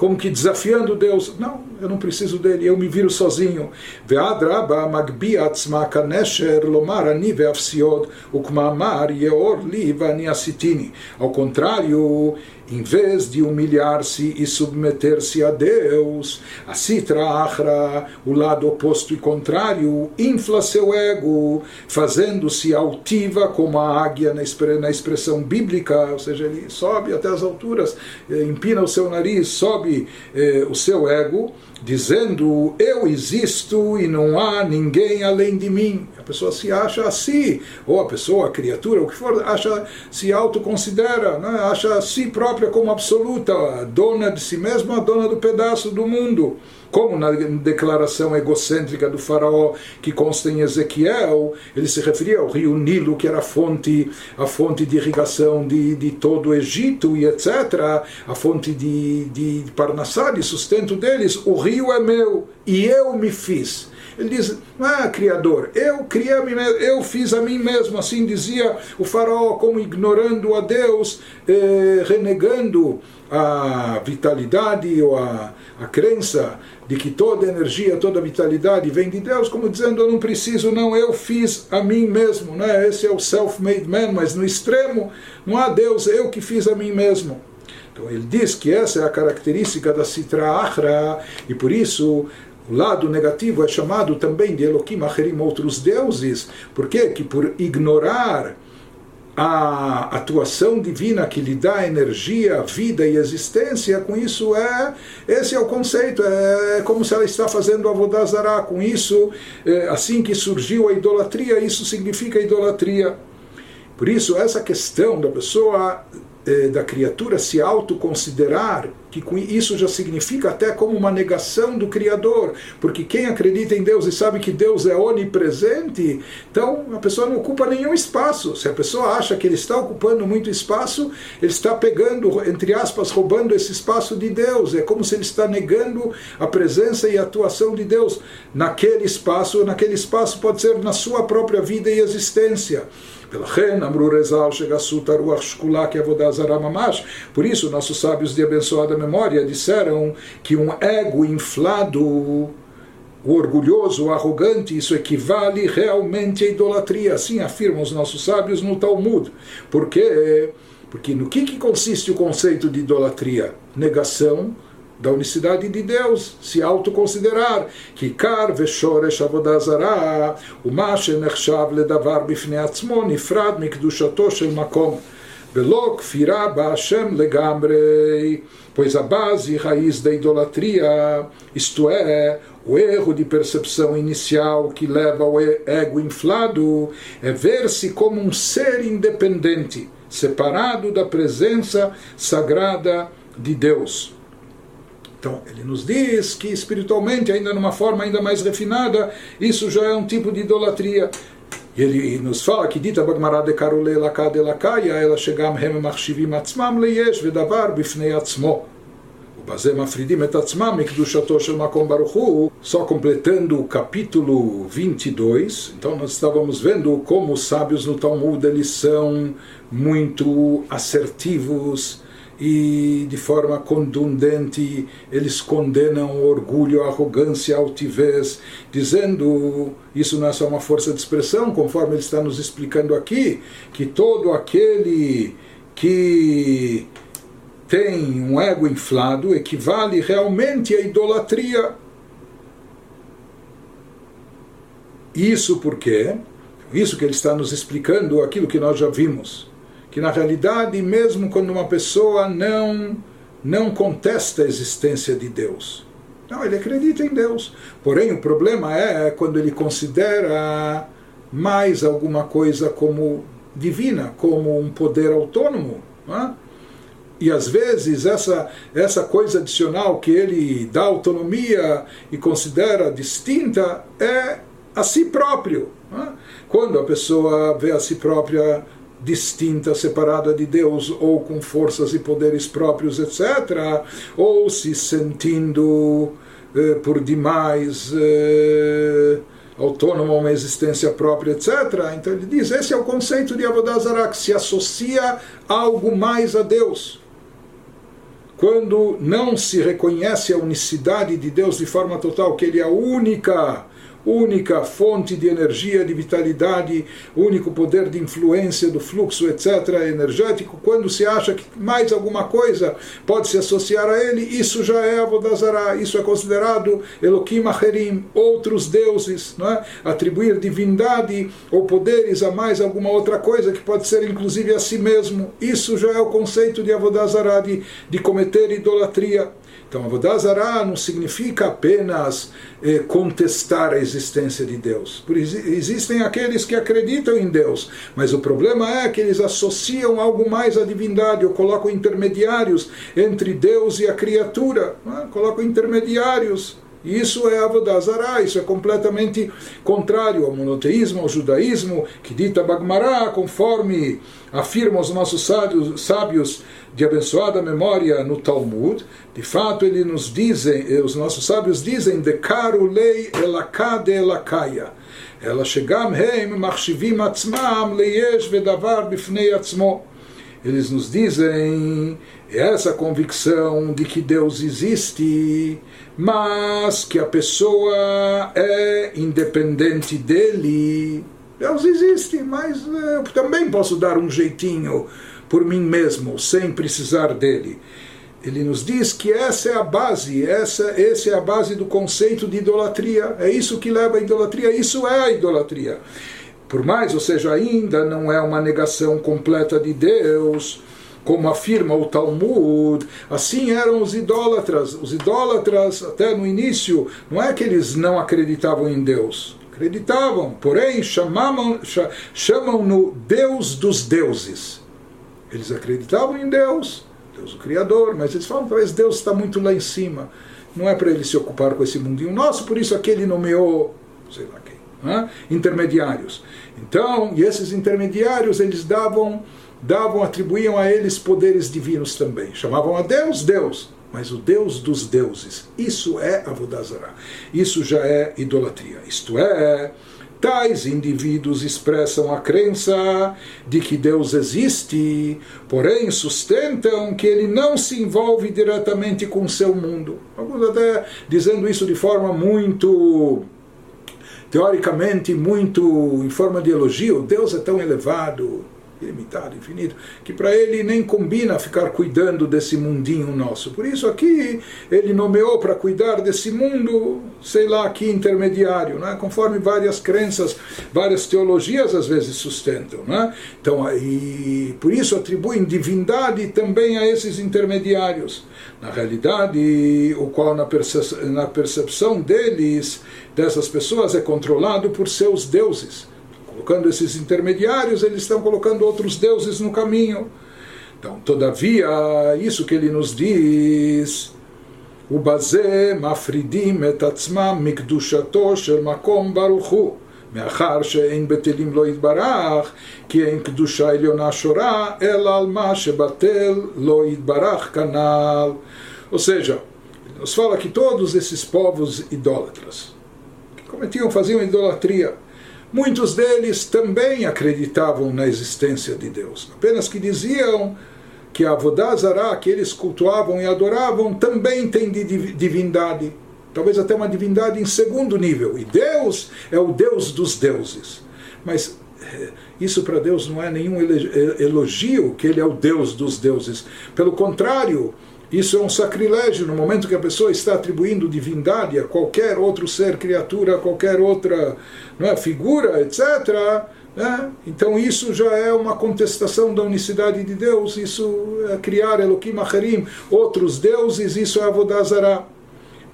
[0.03, 1.35] como que desafiando Deus.
[1.39, 3.71] Não, eu não preciso dele, eu me viro sozinho.
[4.91, 5.89] Magbi atzma
[6.65, 7.05] lomar.
[11.17, 12.35] Ao contrário,
[12.69, 19.17] em vez de humilhar-se e submeter-se a Deus, a Sitra Achra, o lado oposto e
[19.17, 26.69] contrário, infla seu ego, fazendo-se altiva como a águia na expressão bíblica, ou seja, ele
[26.69, 27.95] sobe até as alturas,
[28.29, 29.92] eh, empina o seu nariz, sobe
[30.35, 31.53] eh, o seu ego,
[31.83, 36.07] dizendo eu existo e não há ninguém além de mim.
[36.17, 40.31] A pessoa se acha assim, ou a pessoa, a criatura, o que for, acha, se
[40.31, 41.59] autoconsidera, né?
[41.63, 46.57] acha a si própria como absoluta, dona de si mesma, dona do pedaço do mundo
[46.93, 52.77] como na declaração egocêntrica do faraó que consta em Ezequiel, ele se referia ao rio
[52.77, 57.25] Nilo, que era a fonte, a fonte de irrigação de, de todo o Egito e
[57.25, 61.35] etc., a fonte de, de Parnassá, de sustento deles.
[61.47, 63.91] O rio é meu e eu me fiz.
[64.17, 67.97] Ele diz: Ah, Criador, eu criei a mim mesmo, eu fiz a mim mesmo.
[67.97, 75.87] Assim dizia o faraó, como ignorando a Deus, eh, renegando a vitalidade ou a, a
[75.87, 80.71] crença de que toda energia, toda vitalidade vem de Deus, como dizendo eu não preciso,
[80.71, 82.87] não, eu fiz a mim mesmo, né?
[82.87, 85.11] esse é o self-made man, mas no extremo
[85.45, 87.41] não há Deus, eu que fiz a mim mesmo.
[87.93, 92.25] Então ele diz que essa é a característica da Sitra Achra, e por isso
[92.69, 98.57] o lado negativo é chamado também de Elohim Acherim, outros deuses, porque que por ignorar
[99.35, 104.93] a atuação divina que lhe dá energia, vida e existência, com isso é
[105.27, 109.31] esse é o conceito, é como se ela está fazendo avodazará, com isso,
[109.65, 113.17] é, assim que surgiu a idolatria, isso significa idolatria.
[113.97, 116.03] Por isso, essa questão da pessoa
[116.45, 121.87] eh, da criatura se autoconsiderar, que com isso já significa até como uma negação do
[121.87, 126.19] Criador, porque quem acredita em Deus e sabe que Deus é onipresente,
[126.51, 128.55] então a pessoa não ocupa nenhum espaço.
[128.55, 133.11] Se a pessoa acha que ele está ocupando muito espaço, ele está pegando, entre aspas,
[133.11, 134.73] roubando esse espaço de Deus.
[134.73, 138.19] É como se ele está negando a presença e a atuação de Deus
[138.53, 142.87] naquele espaço, naquele espaço pode ser na sua própria vida e existência.
[147.33, 152.53] Por isso, nossos sábios de abençoada memória disseram que um ego inflado, o
[153.25, 157.13] orgulhoso, o arrogante, isso equivale realmente à idolatria.
[157.13, 159.31] Assim afirmam os nossos sábios no Talmud.
[159.71, 160.51] Por quê?
[160.89, 163.55] Porque no que, que consiste o conceito de idolatria?
[163.75, 164.55] Negação
[165.03, 170.95] da unicidade de Deus, se autoconsiderar que kar o avodazara, uma
[171.73, 175.01] le davar bifnei atzmo nifrad mikdushato shel makom.
[175.53, 183.13] Velok firá Hashem legamrei, pois a base e raiz da idolatria, isto é, o erro
[183.13, 190.93] de percepção inicial que leva ao ego inflado, é ver-se como um ser independente, separado
[190.93, 194.22] da presença sagrada de Deus.
[195.22, 199.94] Então, ele nos diz que espiritualmente, ainda numa forma ainda mais refinada, isso já é
[199.94, 201.10] um tipo de idolatria.
[201.76, 205.80] E ele nos fala que dita Bagmará de Karule Elaka de Elakaya, ela chegam hem
[205.80, 208.66] machshivim atzmam leyesh vedavar bifnei atzmo.
[209.48, 215.96] ובזה מפרידים את עצמם מקדושתו של מקום ברוך הוא, só completando o capítulo 22, então
[215.96, 219.34] nós estávamos vendo como os sábios no Talmud eles são
[219.72, 222.01] muito assertivos
[222.45, 230.27] e de forma contundente eles condenam o orgulho, a arrogância, a altivez, dizendo isso não
[230.27, 235.37] é só uma força de expressão, conforme ele está nos explicando aqui, que todo aquele
[235.73, 236.85] que
[237.65, 241.75] tem um ego inflado equivale realmente à idolatria.
[245.15, 246.17] Isso porque,
[246.73, 249.52] isso que ele está nos explicando, aquilo que nós já vimos,
[249.93, 252.97] que na realidade, mesmo quando uma pessoa não,
[253.43, 255.85] não contesta a existência de Deus,
[256.27, 257.53] não, ele acredita em Deus.
[257.83, 260.89] Porém, o problema é quando ele considera
[261.31, 263.23] mais alguma coisa como
[263.55, 265.83] divina, como um poder autônomo.
[266.09, 266.31] É?
[267.19, 274.39] E às vezes essa, essa coisa adicional que ele dá autonomia e considera distinta é
[274.75, 275.69] a si próprio.
[275.91, 276.13] Né?
[276.49, 278.65] Quando a pessoa vê a si própria
[279.03, 283.83] distinta, separada de Deus, ou com forças e poderes próprios, etc.,
[284.15, 286.13] ou se sentindo
[286.55, 289.19] eh, por demais eh,
[289.57, 291.49] autônomo, uma existência própria, etc.
[291.95, 296.41] Então ele diz: esse é o conceito de Avodazara, que se associa algo mais a
[296.41, 297.03] Deus
[298.43, 302.67] quando não se reconhece a unicidade de Deus de forma total, que Ele é a
[302.67, 303.65] única
[304.05, 306.85] única fonte de energia, de vitalidade,
[307.15, 312.75] único poder de influência do fluxo, etc., energético, quando se acha que mais alguma coisa
[313.05, 318.67] pode se associar a ele, isso já é Avodazara, isso é considerado Elohim Acherim, outros
[318.67, 319.63] deuses, não é?
[319.83, 324.77] atribuir divindade ou poderes a mais alguma outra coisa que pode ser inclusive a si
[324.77, 329.31] mesmo, isso já é o conceito de Avodazara, de, de cometer idolatria.
[329.73, 332.29] Então, Avodazara não significa apenas
[332.61, 335.03] eh, contestar a existência de Deus.
[335.03, 340.29] Por, existem aqueles que acreditam em Deus, mas o problema é que eles associam algo
[340.29, 345.07] mais à divindade, ou colocam intermediários entre Deus e a criatura, é?
[345.07, 349.31] colocam intermediários isso é Avodazara, isso é completamente
[349.63, 356.43] contrário ao monoteísmo, ao judaísmo, que dita Bagmará, conforme afirmam os nossos sábios, sábios
[356.75, 358.83] de abençoada memória no Talmud.
[359.13, 364.71] De fato, eles nos dizem, eh, os nossos sábios dizem, de Karu lei elakade elakaya.
[365.21, 369.92] Ela chegam heim machshivim atzmam leyesh vedavar bifnei atzmo.
[370.43, 371.97] Eles nos dizem
[372.29, 375.61] essa convicção de que Deus existe
[375.97, 381.03] mas que a pessoa é independente dele.
[381.39, 384.87] Deus existe, mas eu também posso dar um jeitinho
[385.29, 387.59] por mim mesmo, sem precisar dele.
[388.23, 392.25] Ele nos diz que essa é a base, essa, essa é a base do conceito
[392.27, 393.17] de idolatria.
[393.19, 395.79] É isso que leva à idolatria, isso é a idolatria.
[396.53, 400.61] Por mais, ou seja, ainda não é uma negação completa de Deus,
[401.03, 404.75] como afirma o Talmud, assim eram os idólatras.
[404.75, 409.35] Os idólatras, até no início, não é que eles não acreditavam em Deus.
[409.51, 411.59] Acreditavam, porém chamavam,
[412.13, 414.61] chamam no Deus dos deuses.
[415.31, 416.85] Eles acreditavam em Deus,
[417.15, 420.11] Deus o Criador, mas eles falam talvez Deus está muito lá em cima.
[420.55, 423.73] Não é para ele se ocupar com esse mundinho nosso, por isso aquele nomeou,
[424.11, 424.42] sei lá
[424.83, 425.09] quem, é?
[425.31, 426.23] intermediários.
[426.61, 429.23] Então, e esses intermediários, eles davam
[429.63, 432.35] davam, atribuíam a eles poderes divinos também.
[432.35, 435.47] Chamavam a Deus Deus, mas o Deus dos deuses.
[435.57, 436.93] Isso é Avodazara.
[437.33, 438.79] Isso já é idolatria.
[438.85, 439.71] Isto é,
[440.19, 443.15] tais indivíduos expressam a crença
[443.47, 449.53] de que Deus existe, porém sustentam que ele não se envolve diretamente com o seu
[449.55, 449.99] mundo.
[450.17, 453.25] Alguns até dizendo isso de forma muito
[454.33, 455.61] teoricamente muito
[456.03, 458.43] em forma de elogio, Deus é tão elevado,
[458.83, 463.51] ilimitado, infinito, que para ele nem combina ficar cuidando desse mundinho nosso.
[463.51, 464.39] Por isso aqui
[464.71, 468.97] ele nomeou para cuidar desse mundo, sei lá, que intermediário, né?
[468.99, 470.35] conforme várias crenças,
[470.71, 472.83] várias teologias às vezes sustentam.
[472.85, 473.13] Né?
[473.41, 478.25] Então, e por isso atribuem divindade também a esses intermediários.
[478.61, 480.47] Na realidade, o qual na
[481.03, 482.81] na percepção deles,
[483.15, 485.92] dessas pessoas, é controlado por seus deuses
[486.32, 490.10] Colocando esses intermediários, eles estão colocando outros deuses no caminho.
[490.78, 491.66] Então, todavia,
[492.20, 494.12] isso que ele nos diz,
[494.88, 499.76] o bazé mafridim et atzmam mikdushato shel makom baruchu.
[500.14, 502.52] מאחר שאין בטלים לא יתברך,
[502.88, 508.32] כי אין קדושה עליונה שורה, אלא על מה שבטל לא יתברך כנ"ל.
[508.90, 509.38] Ou seja,
[510.00, 512.74] nos fala que todos esses povos idólatras,
[513.36, 514.94] que cometiam, faziam idolatria,
[515.53, 520.57] muitos deles também acreditavam na existência de Deus, apenas que diziam
[521.13, 525.93] que a Avodazara, que eles cultuavam e adoravam, também tem divindade
[526.33, 528.37] talvez até uma divindade em segundo nível.
[528.37, 530.81] E Deus é o Deus dos deuses.
[531.23, 532.09] Mas eh,
[532.41, 536.45] isso para Deus não é nenhum elogio que ele é o Deus dos deuses.
[536.75, 537.73] Pelo contrário,
[538.13, 542.47] isso é um sacrilégio no momento que a pessoa está atribuindo divindade a qualquer outro
[542.47, 544.37] ser, criatura, qualquer outra
[544.77, 546.45] não é, figura, etc.
[546.75, 547.09] Né?
[547.25, 552.67] Então isso já é uma contestação da unicidade de Deus, isso é criar Elohim Acherim,
[552.91, 555.05] outros deuses, isso é Avodazara.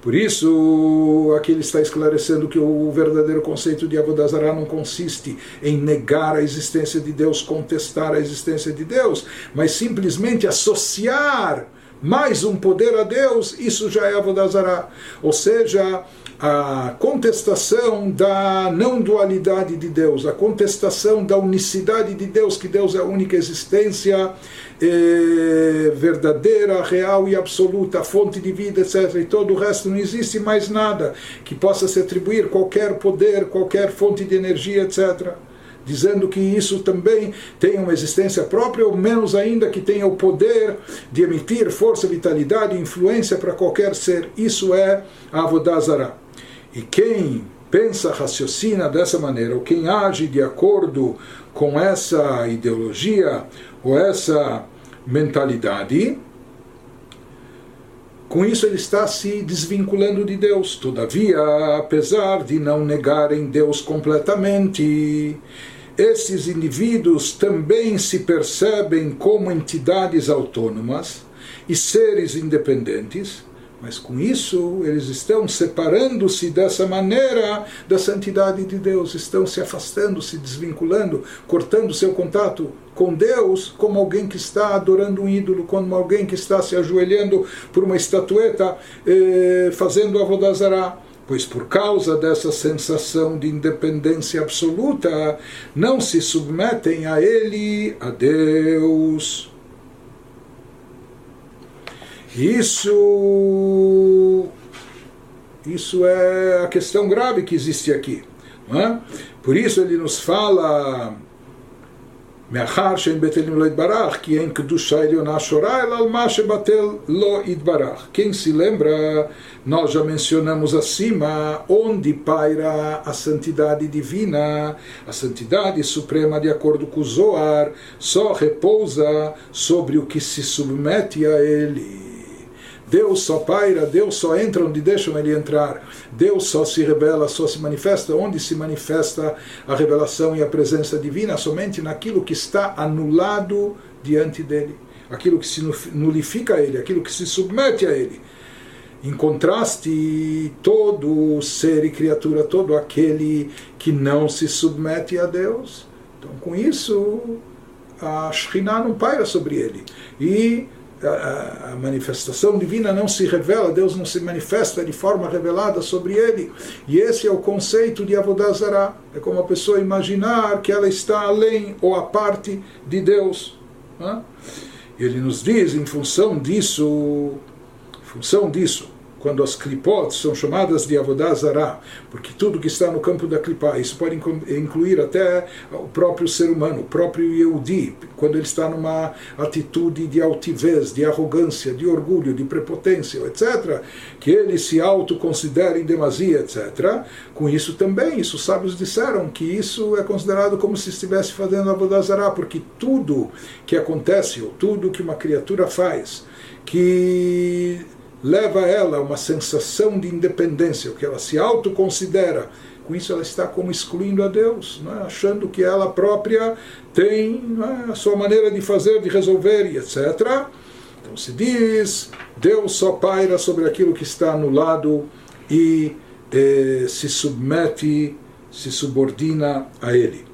[0.00, 5.76] Por isso, aqui ele está esclarecendo que o verdadeiro conceito de Avodazara não consiste em
[5.76, 11.68] negar a existência de Deus, contestar a existência de Deus, mas simplesmente associar
[12.02, 14.88] mais um poder a Deus, isso já é Avodazara.
[15.22, 16.02] Ou seja,
[16.38, 22.94] a contestação da não dualidade de Deus, a contestação da unicidade de Deus, que Deus
[22.94, 24.32] é a única existência
[24.80, 29.16] eh, verdadeira, real e absoluta, fonte de vida, etc.
[29.16, 31.12] E todo o resto não existe mais nada
[31.44, 35.49] que possa se atribuir qualquer poder, qualquer fonte de energia, etc
[35.84, 40.76] dizendo que isso também tem uma existência própria, ou menos ainda que tenha o poder
[41.10, 44.30] de emitir força, vitalidade e influência para qualquer ser.
[44.36, 46.14] Isso é Avodazara.
[46.74, 51.16] E quem pensa, raciocina dessa maneira, ou quem age de acordo
[51.54, 53.44] com essa ideologia
[53.82, 54.64] ou essa
[55.06, 56.18] mentalidade,
[58.30, 60.76] com isso ele está se desvinculando de Deus.
[60.76, 61.36] Todavia,
[61.76, 65.36] apesar de não negarem Deus completamente,
[65.98, 71.22] esses indivíduos também se percebem como entidades autônomas
[71.68, 73.42] e seres independentes
[73.80, 80.20] mas com isso, eles estão separando-se dessa maneira da santidade de Deus, estão se afastando,
[80.20, 85.94] se desvinculando, cortando seu contato com Deus, como alguém que está adorando um ídolo, como
[85.94, 88.76] alguém que está se ajoelhando por uma estatueta,
[89.06, 90.98] eh, fazendo a Vodazará.
[91.26, 95.38] Pois por causa dessa sensação de independência absoluta,
[95.74, 99.49] não se submetem a Ele, a Deus.
[102.35, 102.89] Isso,
[105.65, 108.23] isso é a questão grave que existe aqui.
[108.67, 108.99] Não é?
[109.41, 111.15] Por isso ele nos fala
[112.51, 117.41] מאחר שאין בטלים לא יתברך, כי אין קדושה עליונה שורה, אלא על מה שבטל לא
[117.45, 118.07] יתברך.
[118.13, 119.29] Quem se lembra,
[119.65, 124.75] nós já mencionamos acima, onde paira a santidade divina,
[125.07, 131.25] a santidade suprema de acordo com o Zoar, só repousa sobre o que se submete
[131.25, 132.08] a ele.
[132.90, 135.88] Deus só paira, Deus só entra onde deixam ele entrar.
[136.10, 139.36] Deus só se revela, só se manifesta onde se manifesta
[139.66, 144.76] a revelação e a presença divina, somente naquilo que está anulado diante dele,
[145.08, 145.62] aquilo que se
[145.92, 148.20] nulifica a ele, aquilo que se submete a ele.
[149.02, 155.86] Em contraste, todo ser e criatura, todo aquele que não se submete a Deus.
[156.18, 157.38] Então, com isso,
[158.02, 159.84] a Shekhinah não paira sobre ele.
[160.20, 160.68] E
[161.06, 166.52] a, manifestação divina não se revela, Deus não se manifesta de forma revelada sobre ele.
[166.86, 168.94] E esse é o conceito de Avodazara.
[169.14, 173.58] É como a pessoa imaginar que ela está além ou a parte de Deus.
[174.98, 177.32] Ele nos diz, em função disso,
[178.02, 178.89] em função disso,
[179.20, 181.78] quando as klipot são chamadas de avodazara,
[182.10, 186.50] porque tudo que está no campo da klipa, isso pode incluir até o próprio ser
[186.50, 192.32] humano, o próprio Yehudi, quando ele está numa atitude de altivez, de arrogância, de orgulho,
[192.32, 193.82] de prepotência, etc.,
[194.18, 197.04] que ele se autoconsidera em demasia, etc.,
[197.34, 201.70] com isso também, isso os sábios disseram que isso é considerado como se estivesse fazendo
[201.70, 203.30] avodazara, porque tudo
[203.66, 206.24] que acontece, ou tudo que uma criatura faz,
[206.64, 207.84] que
[208.22, 212.50] leva ela a uma sensação de independência, o que ela se autoconsidera.
[212.86, 215.06] Com isso, ela está como excluindo a Deus, é?
[215.06, 216.56] achando que ela própria
[216.92, 217.56] tem
[217.88, 217.92] é?
[217.92, 220.46] a sua maneira de fazer, de resolver e etc.
[221.00, 225.08] Então se diz: Deus só paira sobre aquilo que está anulado
[225.50, 225.96] e
[226.32, 228.16] eh, se submete,
[228.50, 230.24] se subordina a Ele.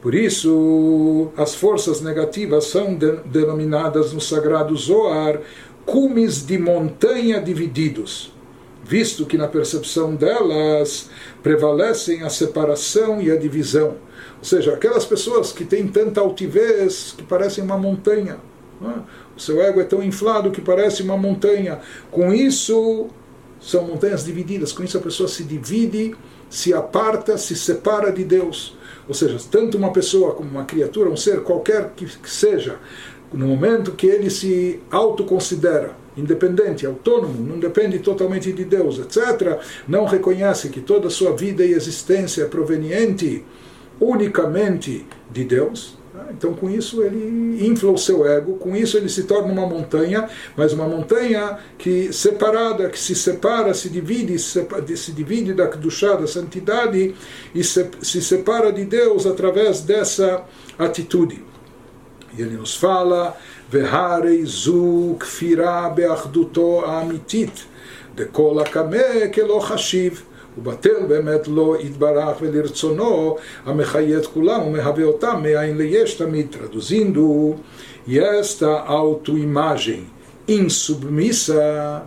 [0.00, 5.40] Por isso, as forças negativas são de, denominadas no sagrado Zoar
[5.84, 8.32] cumes de montanha divididos,
[8.84, 11.08] visto que na percepção delas
[11.42, 13.96] prevalecem a separação e a divisão.
[14.38, 18.38] Ou seja, aquelas pessoas que têm tanta altivez que parecem uma montanha.
[18.80, 19.00] É?
[19.36, 21.80] O seu ego é tão inflado que parece uma montanha.
[22.10, 23.08] Com isso,
[23.60, 24.72] são montanhas divididas.
[24.72, 26.14] Com isso, a pessoa se divide,
[26.48, 28.77] se aparta, se separa de Deus.
[29.08, 32.76] Ou seja, tanto uma pessoa como uma criatura, um ser qualquer que seja,
[33.32, 40.04] no momento que ele se autoconsidera independente, autônomo, não depende totalmente de Deus, etc., não
[40.04, 43.44] reconhece que toda a sua vida e existência é proveniente
[44.00, 45.97] unicamente de Deus?
[46.18, 46.32] Né?
[46.32, 50.28] Então, com isso, ele infla o seu ego, com isso, ele se torna uma montanha,
[50.56, 56.26] mas uma montanha que separada, que se separa, se divide, se, divide da Kedushá, da
[56.26, 57.14] santidade,
[57.54, 60.42] e se, se separa de Deus através dessa
[60.76, 61.44] atitude.
[62.36, 63.36] E ele nos fala:
[64.44, 65.18] zu
[66.84, 67.68] amitit,
[68.16, 68.26] de
[69.30, 70.27] kelo hashiv.
[70.57, 76.55] ובטל באמת לא יתברך ולרצונו המחיה את כולם ומהווה אותם מאין ליש תמיד.
[76.55, 77.55] Traduzindo,
[78.07, 80.07] e esta autoimagem
[80.47, 82.03] insubmissa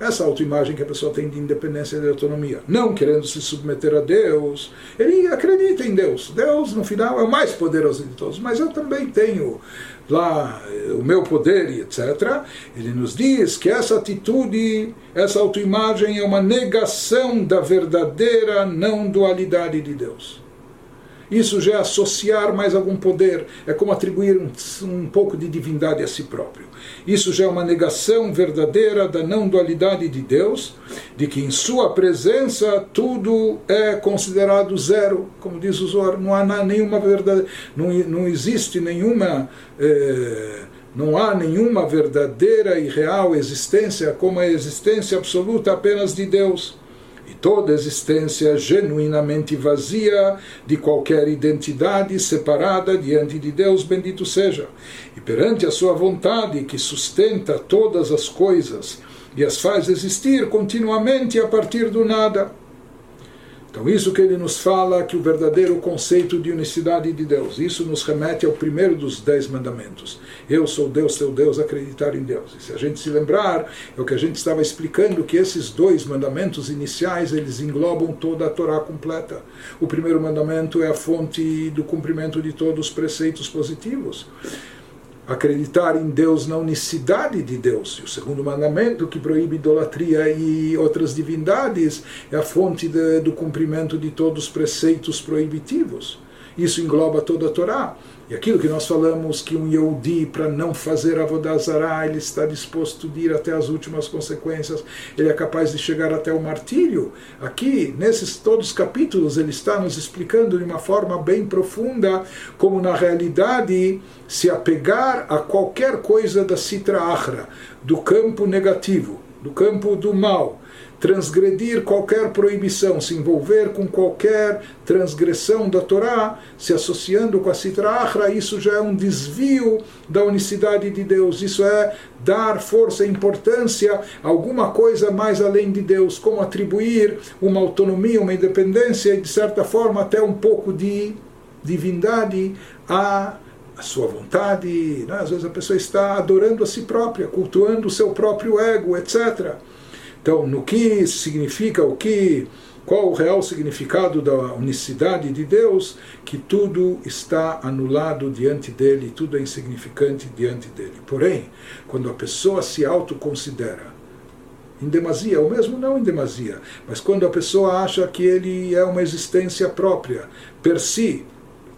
[0.00, 3.94] essa autoimagem que a pessoa tem de independência e de autonomia, não querendo se submeter
[3.94, 6.32] a Deus, ele acredita em Deus.
[6.34, 9.60] Deus, no final, é o mais poderoso de todos, mas eu também tenho
[10.09, 12.43] lá eh, o meu poder e etc.
[12.75, 19.81] Ele nos diz que essa atitude, essa autoimagem é uma negação da verdadeira não dualidade
[19.81, 20.41] de Deus.
[21.29, 24.49] Isso já é associar mais algum poder, é como atribuir um,
[24.85, 26.67] um pouco de divindade a si próprio.
[27.05, 30.75] Isso já é uma negação verdadeira da não dualidade de Deus,
[31.15, 36.43] de que em sua presença tudo é considerado zero, como diz o Zohar, não há
[36.63, 39.49] nenhuma verdade, não, não existe nenhuma.
[39.79, 40.63] Eh,
[40.95, 46.78] não há nenhuma verdadeira e real existência como a existência absoluta apenas de Deus
[47.41, 54.67] toda existência genuinamente vazia de qualquer identidade separada diante de Deus, bendito seja.
[55.15, 58.99] E perante a sua vontade que sustenta todas as coisas
[59.35, 62.51] e as faz existir continuamente a partir do nada.
[63.71, 67.85] Então, isso que ele nos fala, que o verdadeiro conceito de unicidade de Deus, isso
[67.85, 70.19] nos remete ao primeiro dos dez mandamentos.
[70.49, 72.55] Eu sou Deus, teu Deus, acreditar em Deus.
[72.57, 75.69] E se a gente se lembrar, é o que a gente estava explicando, que esses
[75.69, 79.43] dois mandamentos iniciais, eles englobam toda a Torá completa.
[79.79, 84.25] O primeiro mandamento é a fonte do cumprimento de todos os preceitos positivos
[85.29, 87.99] acreditar em Deus na unicidade de Deus.
[88.01, 93.31] E o segundo mandamento, que proíbe idolatria e outras divindades, é a fonte de, do
[93.31, 96.19] cumprimento de todos os preceitos proibitivos.
[96.57, 97.95] Isso engloba toda a Torá.
[98.29, 103.09] E aquilo que nós falamos que um Yehudi, para não fazer Avodazará, ele está disposto
[103.09, 104.83] de ir até as últimas consequências,
[105.17, 107.11] ele é capaz de chegar até o martírio.
[107.41, 112.23] Aqui, nesses todos os capítulos, ele está nos explicando de uma forma bem profunda
[112.55, 117.49] como, na realidade, se apegar a qualquer coisa da Sitra Achra,
[117.81, 120.61] do campo negativo, do campo do mal,
[120.99, 127.89] transgredir qualquer proibição, se envolver com qualquer transgressão da Torá, se associando com a Sitra
[127.89, 131.41] Achra, isso já é um desvio da unicidade de Deus.
[131.41, 137.17] Isso é dar força e importância a alguma coisa mais além de Deus, como atribuir
[137.41, 141.13] uma autonomia, uma independência e, de certa forma, até um pouco de
[141.63, 142.55] divindade
[142.87, 143.37] a
[143.77, 145.05] a sua vontade.
[145.07, 145.17] Né?
[145.21, 149.55] Às vezes a pessoa está adorando a si própria, cultuando o seu próprio ego, etc.
[150.21, 152.47] Então, no que significa o que,
[152.85, 159.37] qual o real significado da unicidade de Deus, que tudo está anulado diante dele, tudo
[159.37, 160.95] é insignificante diante dele.
[161.05, 161.49] Porém,
[161.87, 163.99] quando a pessoa se autoconsidera
[164.81, 168.83] em demasia, ou mesmo não em demasia, mas quando a pessoa acha que ele é
[168.83, 170.23] uma existência própria,
[170.63, 171.25] per si,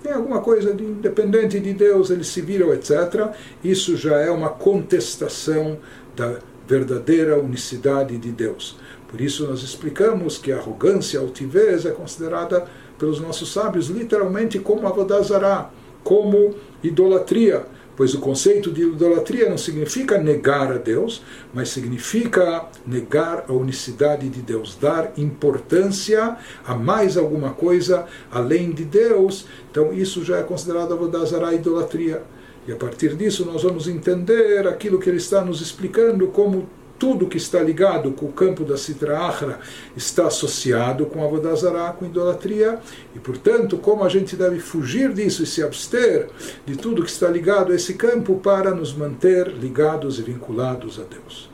[0.03, 3.29] tem alguma coisa de independente de Deus, ele se vira, etc.,
[3.63, 5.77] isso já é uma contestação
[6.15, 6.39] da
[6.71, 8.77] verdadeira unicidade de Deus.
[9.09, 12.65] Por isso nós explicamos que a arrogância, a altivez é considerada
[12.97, 15.69] pelos nossos sábios literalmente como avodazará,
[16.01, 17.65] como idolatria,
[17.97, 21.21] pois o conceito de idolatria não significa negar a Deus,
[21.53, 28.85] mas significa negar a unicidade de Deus, dar importância a mais alguma coisa além de
[28.85, 29.45] Deus.
[29.69, 32.23] Então isso já é considerado avodazará, idolatria.
[32.67, 36.67] E a partir disso nós vamos entender aquilo que ele está nos explicando como
[37.01, 39.59] tudo que está ligado com o campo da Sitra Achra
[39.97, 42.79] está associado com a Vodazara, com idolatria,
[43.15, 46.29] e portanto, como a gente deve fugir disso e se abster
[46.63, 51.03] de tudo que está ligado a esse campo para nos manter ligados e vinculados a
[51.03, 51.50] Deus.